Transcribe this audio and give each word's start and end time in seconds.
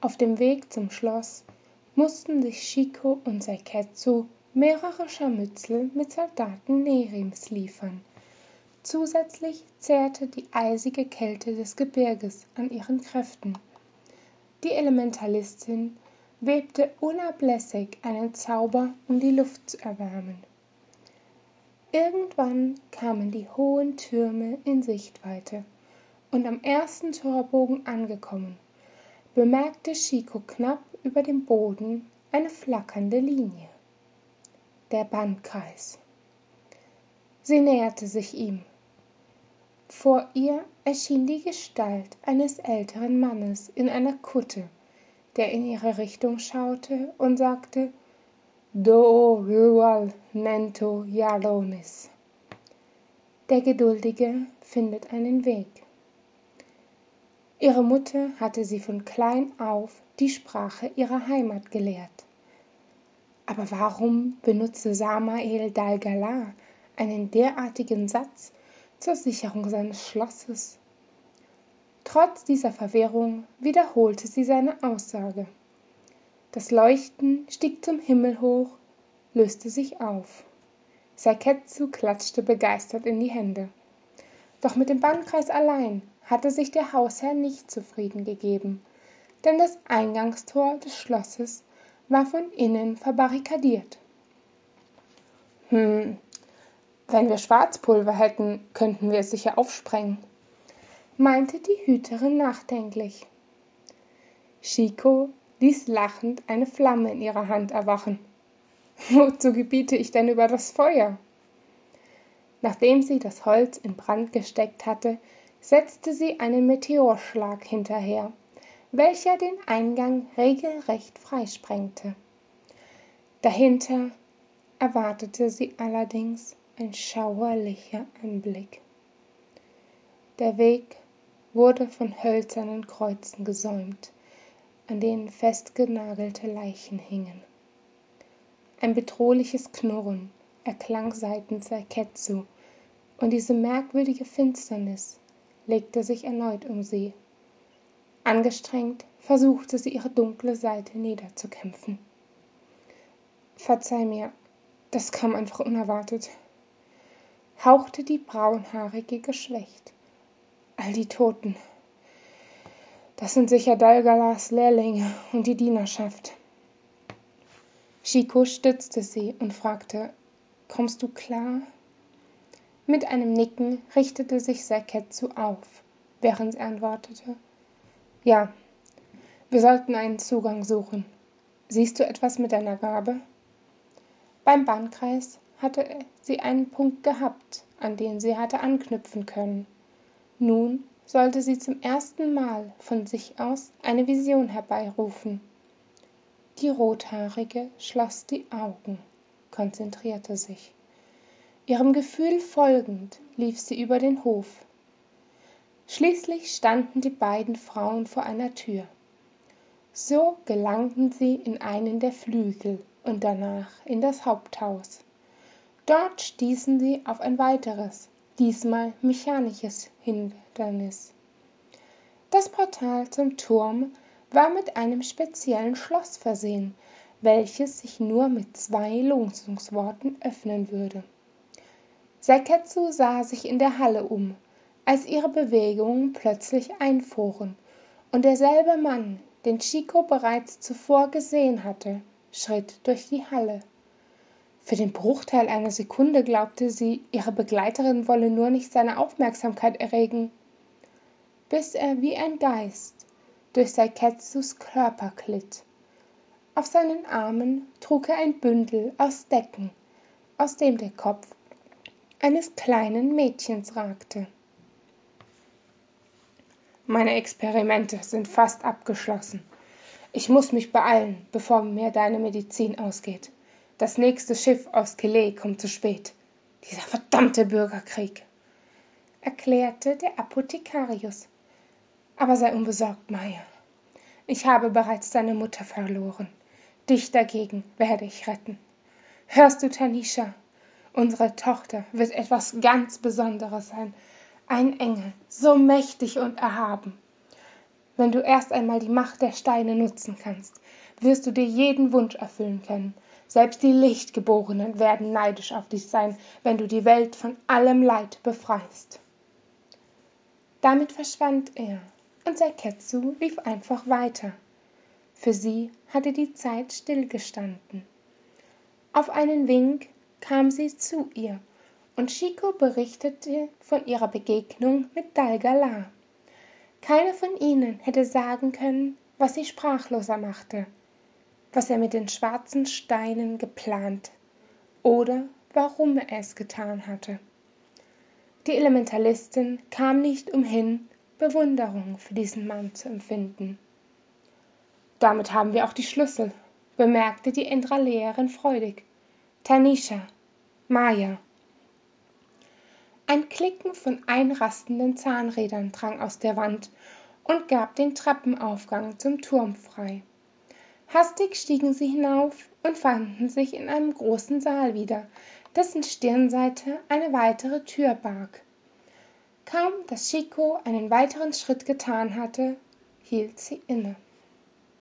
Auf 0.00 0.16
dem 0.16 0.38
Weg 0.38 0.72
zum 0.72 0.90
Schloss 0.90 1.42
mussten 1.96 2.40
sich 2.40 2.62
Shiko 2.62 3.20
und 3.24 3.42
Seiketsu 3.42 4.26
mehrere 4.54 5.08
Scharmützel 5.08 5.90
mit 5.92 6.12
Soldaten 6.12 6.84
Nerims 6.84 7.50
liefern. 7.50 8.00
Zusätzlich 8.84 9.64
zehrte 9.80 10.28
die 10.28 10.46
eisige 10.52 11.04
Kälte 11.04 11.56
des 11.56 11.74
Gebirges 11.74 12.46
an 12.54 12.70
ihren 12.70 13.00
Kräften. 13.00 13.58
Die 14.62 14.70
Elementalistin 14.70 15.96
webte 16.40 16.92
unablässig 17.00 17.98
einen 18.02 18.34
Zauber, 18.34 18.94
um 19.08 19.18
die 19.18 19.32
Luft 19.32 19.68
zu 19.68 19.80
erwärmen. 19.80 20.38
Irgendwann 21.90 22.76
kamen 22.92 23.32
die 23.32 23.48
hohen 23.48 23.96
Türme 23.96 24.58
in 24.64 24.80
Sichtweite, 24.82 25.64
und 26.30 26.46
am 26.46 26.60
ersten 26.62 27.10
Torbogen 27.10 27.84
angekommen, 27.84 28.56
bemerkte 29.38 29.92
Chico 29.92 30.42
knapp 30.44 30.82
über 31.04 31.22
dem 31.22 31.44
Boden 31.44 32.10
eine 32.32 32.50
flackernde 32.50 33.20
Linie. 33.20 33.68
Der 34.90 35.04
Bandkreis. 35.04 36.00
Sie 37.42 37.60
näherte 37.60 38.08
sich 38.08 38.34
ihm. 38.34 38.62
Vor 39.88 40.28
ihr 40.34 40.64
erschien 40.84 41.28
die 41.28 41.40
Gestalt 41.40 42.16
eines 42.22 42.58
älteren 42.58 43.20
Mannes 43.20 43.70
in 43.76 43.88
einer 43.88 44.14
Kutte, 44.14 44.64
der 45.36 45.52
in 45.52 45.64
ihre 45.66 45.98
Richtung 45.98 46.40
schaute 46.40 47.14
und 47.16 47.36
sagte 47.36 47.92
Do 48.72 49.34
rual 49.34 50.12
nento 50.32 51.04
yaronis. 51.04 52.10
Der 53.48 53.60
Geduldige 53.60 54.46
findet 54.62 55.12
einen 55.12 55.44
Weg. 55.44 55.68
Ihre 57.60 57.82
Mutter 57.82 58.30
hatte 58.38 58.64
sie 58.64 58.78
von 58.78 59.04
klein 59.04 59.50
auf 59.58 60.00
die 60.20 60.28
Sprache 60.28 60.92
ihrer 60.94 61.26
Heimat 61.26 61.72
gelehrt. 61.72 62.24
Aber 63.46 63.68
warum 63.72 64.36
benutzte 64.42 64.94
Samael 64.94 65.72
Dalgala 65.72 66.54
einen 66.96 67.32
derartigen 67.32 68.06
Satz 68.06 68.52
zur 69.00 69.16
Sicherung 69.16 69.68
seines 69.70 70.06
Schlosses? 70.06 70.78
Trotz 72.04 72.44
dieser 72.44 72.70
Verwirrung 72.70 73.44
wiederholte 73.58 74.28
sie 74.28 74.44
seine 74.44 74.80
Aussage. 74.84 75.46
Das 76.52 76.70
Leuchten 76.70 77.44
stieg 77.50 77.84
zum 77.84 77.98
Himmel 77.98 78.40
hoch, 78.40 78.70
löste 79.34 79.68
sich 79.68 80.00
auf. 80.00 80.44
Saiketsu 81.16 81.88
klatschte 81.88 82.44
begeistert 82.44 83.04
in 83.04 83.18
die 83.18 83.30
Hände. 83.30 83.68
Doch 84.60 84.76
mit 84.76 84.88
dem 84.88 85.00
Bannkreis 85.00 85.50
allein 85.50 86.02
hatte 86.24 86.50
sich 86.50 86.70
der 86.70 86.92
Hausherr 86.92 87.34
nicht 87.34 87.70
zufrieden 87.70 88.24
gegeben, 88.24 88.82
denn 89.44 89.58
das 89.58 89.78
Eingangstor 89.86 90.78
des 90.78 90.96
Schlosses 90.96 91.62
war 92.08 92.26
von 92.26 92.50
innen 92.52 92.96
verbarrikadiert. 92.96 93.98
Hm, 95.68 96.18
wenn 97.08 97.28
wir 97.28 97.38
Schwarzpulver 97.38 98.12
hätten, 98.12 98.66
könnten 98.74 99.10
wir 99.10 99.20
es 99.20 99.30
sicher 99.30 99.58
aufsprengen, 99.58 100.18
meinte 101.16 101.58
die 101.60 101.86
Hüterin 101.86 102.36
nachdenklich. 102.36 103.26
Chico 104.60 105.30
ließ 105.60 105.88
lachend 105.88 106.42
eine 106.46 106.66
Flamme 106.66 107.12
in 107.12 107.20
ihrer 107.20 107.48
Hand 107.48 107.70
erwachen. 107.70 108.18
Wozu 109.10 109.52
gebiete 109.52 109.96
ich 109.96 110.10
denn 110.10 110.28
über 110.28 110.48
das 110.48 110.70
Feuer? 110.70 111.18
Nachdem 112.60 113.02
sie 113.02 113.18
das 113.18 113.44
Holz 113.44 113.76
in 113.76 113.94
Brand 113.94 114.32
gesteckt 114.32 114.86
hatte, 114.86 115.18
setzte 115.60 116.12
sie 116.12 116.40
einen 116.40 116.66
Meteorschlag 116.66 117.64
hinterher, 117.64 118.32
welcher 118.90 119.36
den 119.36 119.56
Eingang 119.66 120.26
regelrecht 120.36 121.18
freisprengte. 121.18 122.14
Dahinter 123.42 124.10
erwartete 124.78 125.50
sie 125.50 125.74
allerdings 125.78 126.56
ein 126.78 126.94
schauerlicher 126.94 128.06
Anblick. 128.22 128.80
Der 130.38 130.58
Weg 130.58 130.96
wurde 131.52 131.88
von 131.88 132.22
hölzernen 132.22 132.86
Kreuzen 132.86 133.44
gesäumt, 133.44 134.12
an 134.86 135.00
denen 135.00 135.28
festgenagelte 135.28 136.46
Leichen 136.46 136.98
hingen. 136.98 137.42
Ein 138.80 138.94
bedrohliches 138.94 139.72
Knurren 139.72 140.30
erklang 140.68 141.14
seitens 141.14 141.72
Aketsu, 141.72 142.44
und 143.18 143.30
diese 143.30 143.54
merkwürdige 143.54 144.24
Finsternis 144.24 145.18
legte 145.66 146.04
sich 146.04 146.24
erneut 146.24 146.66
um 146.66 146.82
sie. 146.82 147.12
Angestrengt 148.22 149.04
versuchte 149.18 149.78
sie 149.78 149.90
ihre 149.90 150.10
dunkle 150.10 150.54
Seite 150.54 150.98
niederzukämpfen. 150.98 151.98
Verzeih 153.56 154.04
mir, 154.04 154.32
das 154.90 155.10
kam 155.10 155.34
einfach 155.34 155.60
unerwartet, 155.60 156.30
hauchte 157.64 158.04
die 158.04 158.18
braunhaarige 158.18 159.20
geschwächt. 159.20 159.92
All 160.76 160.92
die 160.92 161.06
Toten, 161.06 161.56
das 163.16 163.34
sind 163.34 163.50
sicher 163.50 163.74
Dalgalas 163.74 164.52
Lehrlinge 164.52 165.10
und 165.32 165.46
die 165.48 165.56
Dienerschaft. 165.56 166.34
Chico 168.04 168.44
stützte 168.44 169.02
sie 169.02 169.34
und 169.40 169.52
fragte, 169.52 170.10
Kommst 170.68 171.02
du 171.02 171.08
klar? 171.08 171.62
Mit 172.86 173.06
einem 173.08 173.32
Nicken 173.32 173.82
richtete 173.96 174.38
sich 174.38 174.64
Seketsu 174.64 175.28
auf, 175.34 175.82
während 176.20 176.52
sie 176.52 176.60
antwortete, 176.60 177.36
Ja, 178.22 178.52
wir 179.50 179.60
sollten 179.60 179.94
einen 179.94 180.18
Zugang 180.18 180.62
suchen. 180.62 181.04
Siehst 181.68 181.98
du 181.98 182.06
etwas 182.06 182.38
mit 182.38 182.52
deiner 182.52 182.76
Gabe? 182.76 183.20
Beim 184.44 184.64
Bahnkreis 184.64 185.38
hatte 185.60 185.86
sie 186.22 186.40
einen 186.40 186.70
Punkt 186.70 187.02
gehabt, 187.02 187.64
an 187.80 187.96
den 187.96 188.20
sie 188.20 188.36
hatte 188.36 188.60
anknüpfen 188.60 189.26
können. 189.26 189.66
Nun 190.38 190.84
sollte 191.04 191.42
sie 191.42 191.58
zum 191.58 191.80
ersten 191.80 192.34
Mal 192.34 192.72
von 192.78 193.06
sich 193.06 193.40
aus 193.40 193.72
eine 193.82 194.06
Vision 194.06 194.48
herbeirufen. 194.48 195.40
Die 196.58 196.68
Rothaarige 196.68 197.68
schloss 197.78 198.26
die 198.26 198.46
Augen, 198.50 198.98
konzentrierte 199.58 200.36
sich. 200.36 200.72
Ihrem 201.66 201.92
Gefühl 201.92 202.38
folgend 202.38 203.18
lief 203.36 203.58
sie 203.58 203.82
über 203.82 203.98
den 203.98 204.22
Hof. 204.22 204.46
Schließlich 205.88 206.54
standen 206.54 207.00
die 207.00 207.10
beiden 207.10 207.56
Frauen 207.56 208.06
vor 208.06 208.22
einer 208.22 208.54
Tür. 208.54 208.84
So 209.92 210.36
gelangten 210.44 211.10
sie 211.10 211.34
in 211.34 211.60
einen 211.60 211.98
der 211.98 212.12
Flügel 212.12 212.78
und 213.02 213.24
danach 213.24 213.84
in 213.84 214.00
das 214.00 214.24
Haupthaus. 214.24 215.00
Dort 215.86 216.20
stießen 216.20 216.78
sie 216.78 217.02
auf 217.04 217.20
ein 217.20 217.36
weiteres, 217.36 218.08
diesmal 218.38 218.92
mechanisches 219.02 219.90
Hindernis. 220.02 221.12
Das 222.30 222.48
Portal 222.48 223.10
zum 223.10 223.36
Turm 223.36 223.90
war 224.30 224.50
mit 224.50 224.76
einem 224.76 225.02
speziellen 225.02 225.74
Schloss 225.74 226.16
versehen, 226.16 226.76
welches 227.20 227.80
sich 227.80 228.00
nur 228.00 228.28
mit 228.28 228.56
zwei 228.56 229.00
Losungsworten 229.00 230.16
öffnen 230.20 230.70
würde. 230.70 231.02
Seketsu 232.20 232.92
sah 232.92 233.24
sich 233.24 233.48
in 233.48 233.58
der 233.58 233.78
Halle 233.78 234.04
um, 234.04 234.34
als 234.84 235.06
ihre 235.06 235.28
Bewegungen 235.28 236.12
plötzlich 236.12 236.70
einfuhren, 236.80 237.56
und 238.12 238.24
derselbe 238.24 238.76
Mann, 238.76 239.20
den 239.44 239.58
Chico 239.58 240.02
bereits 240.02 240.60
zuvor 240.60 241.10
gesehen 241.10 241.64
hatte, 241.64 242.00
schritt 242.32 242.80
durch 242.84 243.08
die 243.08 243.24
Halle. 243.24 243.60
Für 244.60 244.76
den 244.76 244.92
Bruchteil 244.92 245.48
einer 245.48 245.70
Sekunde 245.70 246.22
glaubte 246.22 246.70
sie, 246.70 247.02
ihre 247.10 247.32
Begleiterin 247.32 248.06
wolle 248.08 248.30
nur 248.30 248.50
nicht 248.50 248.72
seine 248.72 248.98
Aufmerksamkeit 248.98 249.80
erregen, 249.80 250.30
bis 251.48 251.74
er 251.74 252.00
wie 252.02 252.16
ein 252.16 252.38
Geist 252.38 253.06
durch 253.54 253.72
Saiketsus 253.72 254.58
Körper 254.58 255.12
glitt. 255.16 255.64
Auf 256.58 256.66
seinen 256.66 257.06
Armen 257.06 257.68
trug 257.78 258.08
er 258.08 258.16
ein 258.16 258.40
Bündel 258.40 258.92
aus 258.98 259.28
Decken, 259.28 259.70
aus 260.38 260.56
dem 260.56 260.76
der 260.76 260.90
Kopf 260.90 261.28
eines 262.20 262.56
kleinen 262.56 263.14
Mädchens 263.14 263.76
ragte. 263.76 264.26
Meine 266.88 267.14
Experimente 267.14 268.00
sind 268.02 268.26
fast 268.26 268.64
abgeschlossen. 268.64 269.40
Ich 270.12 270.28
muss 270.28 270.50
mich 270.50 270.72
beeilen, 270.72 271.24
bevor 271.30 271.62
mir 271.62 271.92
deine 271.92 272.18
Medizin 272.18 272.76
ausgeht. 272.76 273.30
Das 273.78 273.96
nächste 273.96 274.34
Schiff 274.34 274.66
aus 274.72 274.96
Calais 274.96 275.36
kommt 275.36 275.60
zu 275.60 275.68
spät. 275.68 276.12
Dieser 276.68 276.82
verdammte 276.82 277.46
Bürgerkrieg, 277.46 278.24
erklärte 279.20 279.94
der 279.94 280.18
Apothekarius. 280.18 281.28
Aber 282.16 282.34
sei 282.34 282.52
unbesorgt, 282.52 283.12
Maya. 283.12 283.44
Ich 284.26 284.44
habe 284.44 284.70
bereits 284.70 285.10
deine 285.10 285.34
Mutter 285.34 285.62
verloren. 285.62 286.26
Dich 286.88 287.10
dagegen 287.10 287.64
werde 287.76 288.06
ich 288.06 288.26
retten. 288.26 288.58
Hörst 289.26 289.62
du, 289.62 289.68
Tanisha? 289.68 290.32
Unsere 290.94 291.36
Tochter 291.36 291.84
wird 291.92 292.12
etwas 292.12 292.56
ganz 292.62 292.96
Besonderes 292.96 293.68
sein. 293.68 293.92
Ein 294.46 294.80
Engel, 294.80 295.12
so 295.28 295.56
mächtig 295.56 296.18
und 296.18 296.38
erhaben. 296.38 296.96
Wenn 297.98 298.10
du 298.10 298.20
erst 298.20 298.52
einmal 298.52 298.78
die 298.78 298.88
Macht 298.88 299.20
der 299.20 299.32
Steine 299.32 299.74
nutzen 299.74 300.16
kannst, 300.18 300.62
wirst 301.00 301.26
du 301.26 301.30
dir 301.30 301.44
jeden 301.44 301.92
Wunsch 301.92 302.14
erfüllen 302.14 302.62
können. 302.66 302.94
Selbst 303.26 303.62
die 303.62 303.72
Lichtgeborenen 303.72 304.78
werden 304.78 305.12
neidisch 305.12 305.52
auf 305.52 305.68
dich 305.68 305.88
sein, 305.88 306.16
wenn 306.42 306.56
du 306.56 306.66
die 306.66 306.86
Welt 306.86 307.16
von 307.16 307.36
allem 307.46 307.82
Leid 307.82 308.18
befreist. 308.22 309.00
Damit 310.62 310.92
verschwand 310.92 311.52
er, 311.54 311.80
und 312.24 312.38
Seketsu 312.38 313.14
lief 313.20 313.38
einfach 313.40 313.86
weiter. 313.86 314.32
Für 315.18 315.32
sie 315.32 315.70
hatte 315.88 316.12
die 316.12 316.32
Zeit 316.32 316.72
stillgestanden. 316.72 317.82
Auf 318.92 319.10
einen 319.10 319.46
Wink 319.46 319.88
kam 320.20 320.50
sie 320.50 320.74
zu 320.76 321.10
ihr, 321.14 321.38
und 321.96 322.10
Chico 322.10 322.52
berichtete 322.52 323.48
von 323.60 323.86
ihrer 323.86 324.08
Begegnung 324.08 324.86
mit 324.94 325.16
Dalgala. 325.16 325.90
Keiner 326.80 327.12
von 327.14 327.36
ihnen 327.36 327.78
hätte 327.80 328.04
sagen 328.04 328.52
können, 328.52 328.96
was 329.18 329.34
sie 329.34 329.44
sprachloser 329.44 330.16
machte 330.16 330.66
was 331.52 331.70
er 331.70 331.78
mit 331.78 331.92
den 331.92 332.08
schwarzen 332.08 332.66
Steinen 332.66 333.38
geplant 333.38 334.10
oder 334.82 335.24
warum 335.54 335.98
er 335.98 336.18
es 336.18 336.36
getan 336.36 336.86
hatte. 336.86 337.18
Die 338.46 338.52
Elementalistin 338.52 339.58
kam 339.70 340.00
nicht 340.00 340.30
umhin, 340.30 340.88
Bewunderung 341.18 341.98
für 341.98 342.14
diesen 342.14 342.46
Mann 342.46 342.74
zu 342.74 342.88
empfinden. 342.88 343.58
Damit 344.98 345.32
haben 345.32 345.52
wir 345.52 345.64
auch 345.64 345.72
die 345.72 345.84
Schlüssel, 345.84 346.32
bemerkte 346.76 347.30
die 347.30 347.46
Endralehrerin 347.46 348.28
freudig. 348.28 348.82
Tanisha, 349.44 350.06
Maya. 350.66 351.18
Ein 353.06 353.28
Klicken 353.28 353.74
von 353.74 354.02
einrastenden 354.06 354.96
Zahnrädern 354.96 355.72
drang 355.72 356.00
aus 356.00 356.18
der 356.18 356.36
Wand 356.36 356.70
und 357.24 357.48
gab 357.48 357.76
den 357.76 357.94
Treppenaufgang 357.94 358.98
zum 358.98 359.20
Turm 359.20 359.54
frei. 359.54 360.02
Hastig 360.92 361.36
stiegen 361.36 361.74
sie 361.74 361.86
hinauf 361.86 362.48
und 362.62 362.76
fanden 362.76 363.28
sich 363.28 363.54
in 363.54 363.68
einem 363.68 363.94
großen 363.94 364.40
Saal 364.40 364.74
wieder, 364.74 365.06
dessen 365.54 365.82
Stirnseite 365.82 366.78
eine 366.88 367.12
weitere 367.12 367.62
Tür 367.64 367.94
barg. 367.94 368.42
Kaum 369.44 369.72
dass 369.86 370.10
Chico 370.10 370.58
einen 370.64 370.90
weiteren 370.90 371.32
Schritt 371.32 371.66
getan 371.66 372.16
hatte, 372.16 372.56
hielt 373.02 373.38
sie 373.38 373.62
inne. 373.66 373.96